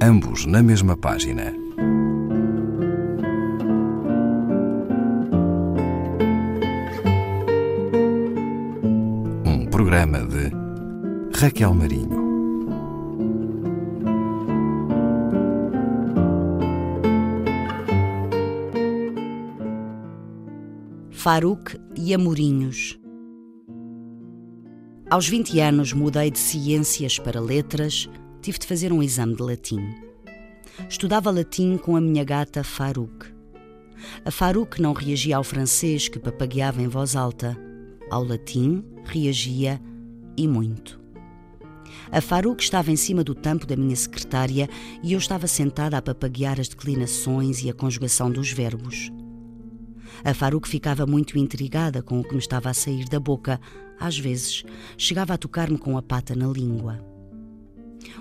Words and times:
ambos 0.00 0.44
na 0.44 0.62
mesma 0.62 0.96
página. 0.96 1.54
Um 9.44 9.66
programa 9.70 10.18
de 10.20 10.50
Raquel 11.38 11.74
Marinho. 11.74 12.26
Faruque 21.10 21.76
e 21.96 22.14
Amorinhos. 22.14 23.00
Aos 25.10 25.28
20 25.28 25.60
anos 25.60 25.92
mudei 25.92 26.30
de 26.30 26.38
ciências 26.38 27.18
para 27.18 27.40
letras, 27.40 28.08
tive 28.40 28.58
de 28.58 28.66
fazer 28.66 28.92
um 28.92 29.02
exame 29.02 29.34
de 29.34 29.42
latim. 29.42 29.80
Estudava 30.88 31.30
latim 31.30 31.76
com 31.76 31.96
a 31.96 32.00
minha 32.00 32.22
gata 32.22 32.62
Faruque. 32.62 33.34
A 34.24 34.30
Faruque 34.30 34.80
não 34.80 34.92
reagia 34.92 35.36
ao 35.36 35.44
francês 35.44 36.08
que 36.08 36.18
papagueava 36.18 36.82
em 36.82 36.88
voz 36.88 37.16
alta. 37.16 37.56
Ao 38.10 38.22
latim, 38.22 38.84
reagia 39.04 39.80
e 40.36 40.46
muito. 40.46 41.00
A 42.12 42.20
Faruque 42.20 42.62
estava 42.62 42.90
em 42.92 42.96
cima 42.96 43.24
do 43.24 43.34
tampo 43.34 43.66
da 43.66 43.74
minha 43.74 43.96
secretária 43.96 44.68
e 45.02 45.12
eu 45.12 45.18
estava 45.18 45.46
sentada 45.46 45.96
a 45.96 46.02
papaguear 46.02 46.60
as 46.60 46.68
declinações 46.68 47.62
e 47.62 47.70
a 47.70 47.74
conjugação 47.74 48.30
dos 48.30 48.52
verbos. 48.52 49.10
A 50.24 50.32
Faruque 50.34 50.68
ficava 50.68 51.06
muito 51.06 51.38
intrigada 51.38 52.02
com 52.02 52.20
o 52.20 52.24
que 52.24 52.32
me 52.32 52.38
estava 52.38 52.70
a 52.70 52.74
sair 52.74 53.06
da 53.08 53.18
boca. 53.18 53.60
Às 53.98 54.18
vezes, 54.18 54.62
chegava 54.96 55.34
a 55.34 55.38
tocar-me 55.38 55.78
com 55.78 55.96
a 55.96 56.02
pata 56.02 56.34
na 56.34 56.46
língua. 56.46 57.15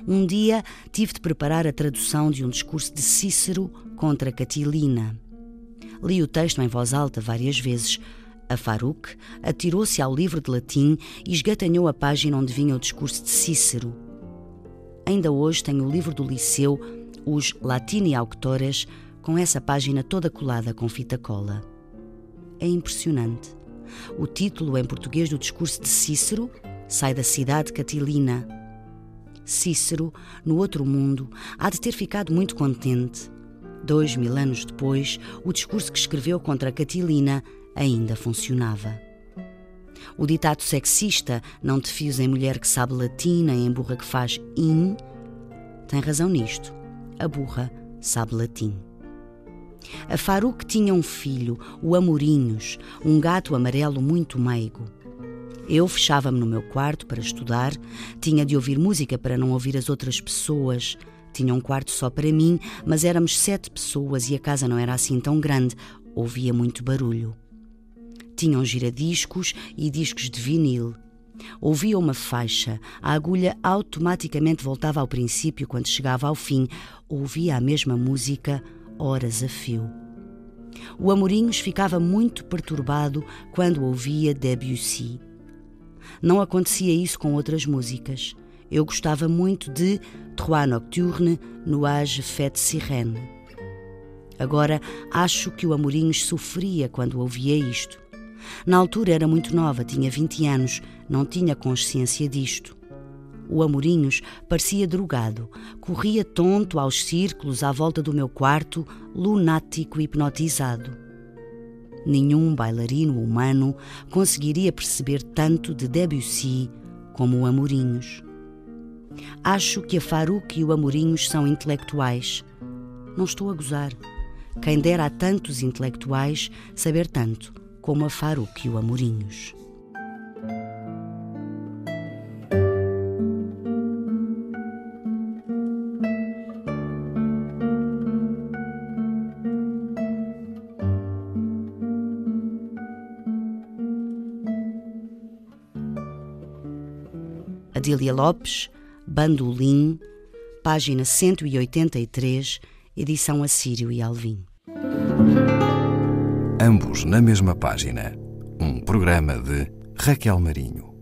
Um 0.07 0.25
dia 0.25 0.63
tive 0.91 1.13
de 1.13 1.19
preparar 1.19 1.65
a 1.65 1.73
tradução 1.73 2.29
de 2.29 2.45
um 2.45 2.49
discurso 2.49 2.93
de 2.93 3.01
Cícero 3.01 3.69
contra 3.95 4.31
Catilina. 4.31 5.19
Li 6.03 6.21
o 6.21 6.27
texto 6.27 6.61
em 6.61 6.67
voz 6.67 6.93
alta 6.93 7.19
várias 7.19 7.59
vezes. 7.59 7.99
A 8.47 8.55
Faruque 8.55 9.15
atirou-se 9.41 10.01
ao 10.01 10.13
livro 10.13 10.39
de 10.39 10.51
latim 10.51 10.97
e 11.27 11.33
esgatanhou 11.33 11.87
a 11.87 11.93
página 11.93 12.37
onde 12.37 12.53
vinha 12.53 12.75
o 12.75 12.79
discurso 12.79 13.23
de 13.23 13.29
Cícero. 13.29 13.95
Ainda 15.05 15.31
hoje 15.31 15.63
tenho 15.63 15.85
o 15.85 15.91
livro 15.91 16.13
do 16.13 16.23
liceu, 16.23 16.79
os 17.25 17.53
Latini 17.61 18.13
Auctores, 18.13 18.87
com 19.21 19.37
essa 19.37 19.59
página 19.59 20.03
toda 20.03 20.29
colada 20.29 20.73
com 20.73 20.87
fita 20.87 21.17
cola. 21.17 21.63
É 22.59 22.67
impressionante. 22.67 23.55
O 24.17 24.27
título 24.27 24.77
em 24.77 24.85
português 24.85 25.29
do 25.29 25.37
discurso 25.37 25.81
de 25.81 25.87
Cícero 25.87 26.49
sai 26.87 27.13
da 27.13 27.23
cidade 27.23 27.73
catilina. 27.73 28.47
Cícero, 29.45 30.13
no 30.43 30.57
outro 30.57 30.83
mundo, 30.85 31.29
há 31.57 31.69
de 31.69 31.79
ter 31.79 31.91
ficado 31.91 32.33
muito 32.33 32.55
contente. 32.55 33.31
Dois 33.83 34.15
mil 34.15 34.35
anos 34.35 34.65
depois, 34.65 35.19
o 35.43 35.53
discurso 35.53 35.91
que 35.91 35.99
escreveu 35.99 36.39
contra 36.39 36.71
Catilina 36.71 37.43
ainda 37.75 38.15
funcionava. 38.15 38.99
O 40.17 40.25
ditado 40.25 40.61
sexista, 40.61 41.41
não 41.61 41.79
te 41.79 41.91
fios 41.91 42.19
em 42.19 42.27
mulher 42.27 42.57
que 42.57 42.67
sabe 42.67 42.93
latim, 42.93 43.43
nem 43.43 43.65
em 43.65 43.71
burra 43.71 43.95
que 43.95 44.05
faz 44.05 44.39
in, 44.57 44.95
tem 45.87 45.99
razão 45.99 46.29
nisto. 46.29 46.73
A 47.19 47.27
burra 47.27 47.71
sabe 48.01 48.33
latim. 48.33 48.75
A 50.09 50.17
Faruque 50.17 50.65
tinha 50.65 50.93
um 50.93 51.03
filho, 51.03 51.59
o 51.81 51.95
Amorinhos, 51.95 52.79
um 53.03 53.19
gato 53.19 53.55
amarelo 53.55 54.01
muito 54.01 54.39
meigo. 54.39 54.85
Eu 55.67 55.87
fechava-me 55.87 56.39
no 56.39 56.45
meu 56.45 56.61
quarto 56.61 57.07
para 57.07 57.19
estudar, 57.19 57.73
tinha 58.21 58.45
de 58.45 58.55
ouvir 58.55 58.77
música 58.77 59.17
para 59.17 59.37
não 59.37 59.51
ouvir 59.51 59.75
as 59.75 59.89
outras 59.89 60.21
pessoas. 60.21 60.95
Tinha 61.33 61.53
um 61.53 61.59
quarto 61.59 61.89
só 61.89 62.09
para 62.09 62.31
mim, 62.31 62.59
mas 62.85 63.03
éramos 63.03 63.37
sete 63.37 63.71
pessoas 63.71 64.29
e 64.29 64.35
a 64.35 64.39
casa 64.39 64.67
não 64.67 64.77
era 64.77 64.93
assim 64.93 65.19
tão 65.19 65.39
grande, 65.39 65.75
ouvia 66.13 66.53
muito 66.53 66.83
barulho. 66.83 67.35
Tinham 68.35 68.63
giradiscos 68.63 69.53
e 69.75 69.89
discos 69.89 70.29
de 70.29 70.39
vinil. 70.39 70.93
Ouvia 71.59 71.97
uma 71.97 72.13
faixa, 72.13 72.79
a 73.01 73.11
agulha 73.11 73.57
automaticamente 73.61 74.63
voltava 74.63 75.01
ao 75.01 75.07
princípio 75.07 75.67
quando 75.67 75.87
chegava 75.87 76.27
ao 76.27 76.35
fim, 76.35 76.67
ouvia 77.09 77.57
a 77.57 77.61
mesma 77.61 77.97
música 77.97 78.63
horas 78.97 79.43
a 79.43 79.49
fio. 79.49 79.89
O 80.99 81.11
Amorinhos 81.11 81.59
ficava 81.59 81.99
muito 81.99 82.45
perturbado 82.45 83.25
quando 83.51 83.83
ouvia 83.83 84.33
Debussy. 84.33 85.19
Não 86.21 86.41
acontecia 86.41 86.93
isso 86.93 87.19
com 87.19 87.33
outras 87.33 87.65
músicas. 87.65 88.35
Eu 88.69 88.85
gostava 88.85 89.27
muito 89.27 89.71
de 89.71 89.99
Trois 90.35 90.67
Nocturne, 90.67 91.39
Nuage 91.65 92.21
Fête 92.21 92.59
Sirène. 92.59 93.19
Agora 94.37 94.81
acho 95.11 95.51
que 95.51 95.65
o 95.65 95.73
Amorinhos 95.73 96.25
sofria 96.25 96.89
quando 96.89 97.19
ouvia 97.19 97.55
isto. 97.55 97.99
Na 98.65 98.77
altura 98.77 99.13
era 99.13 99.27
muito 99.27 99.55
nova, 99.55 99.83
tinha 99.83 100.09
20 100.09 100.45
anos, 100.45 100.81
não 101.09 101.25
tinha 101.25 101.55
consciência 101.55 102.27
disto. 102.27 102.75
O 103.47 103.61
Amorinhos 103.61 104.21
parecia 104.49 104.87
drogado, 104.87 105.49
corria 105.79 106.25
tonto 106.25 106.79
aos 106.79 107.05
círculos 107.05 107.63
à 107.63 107.71
volta 107.71 108.01
do 108.01 108.13
meu 108.13 108.27
quarto, 108.27 108.85
lunático 109.13 110.01
hipnotizado. 110.01 111.04
Nenhum 112.05 112.53
bailarino 112.53 113.19
humano 113.21 113.75
conseguiria 114.11 114.71
perceber 114.71 115.23
tanto 115.23 115.73
de 115.73 115.87
Debussy 115.87 116.69
como 117.13 117.39
o 117.39 117.45
Amorinhos. 117.45 118.23
Acho 119.43 119.81
que 119.81 119.97
a 119.97 120.01
Faruque 120.01 120.59
e 120.59 120.63
o 120.63 120.71
Amorinhos 120.71 121.29
são 121.29 121.47
intelectuais. 121.47 122.43
Não 123.17 123.25
estou 123.25 123.49
a 123.49 123.53
gozar. 123.53 123.91
Quem 124.61 124.79
dera 124.79 125.05
a 125.05 125.09
tantos 125.09 125.61
intelectuais 125.61 126.49
saber 126.75 127.07
tanto 127.07 127.53
como 127.81 128.05
a 128.05 128.09
Faruque 128.09 128.67
e 128.67 128.69
o 128.69 128.77
Amorinhos. 128.77 129.55
Adília 147.75 148.13
Lopes, 148.13 148.69
Bandolim, 149.05 149.99
página 150.63 151.03
183, 151.03 152.61
edição 152.95 153.43
Assírio 153.43 153.91
e 153.91 154.01
Alvim. 154.01 154.45
Ambos 156.61 157.03
na 157.03 157.21
mesma 157.21 157.53
página. 157.53 158.15
Um 158.61 158.79
programa 158.79 159.37
de 159.39 159.69
Raquel 159.99 160.39
Marinho. 160.39 160.94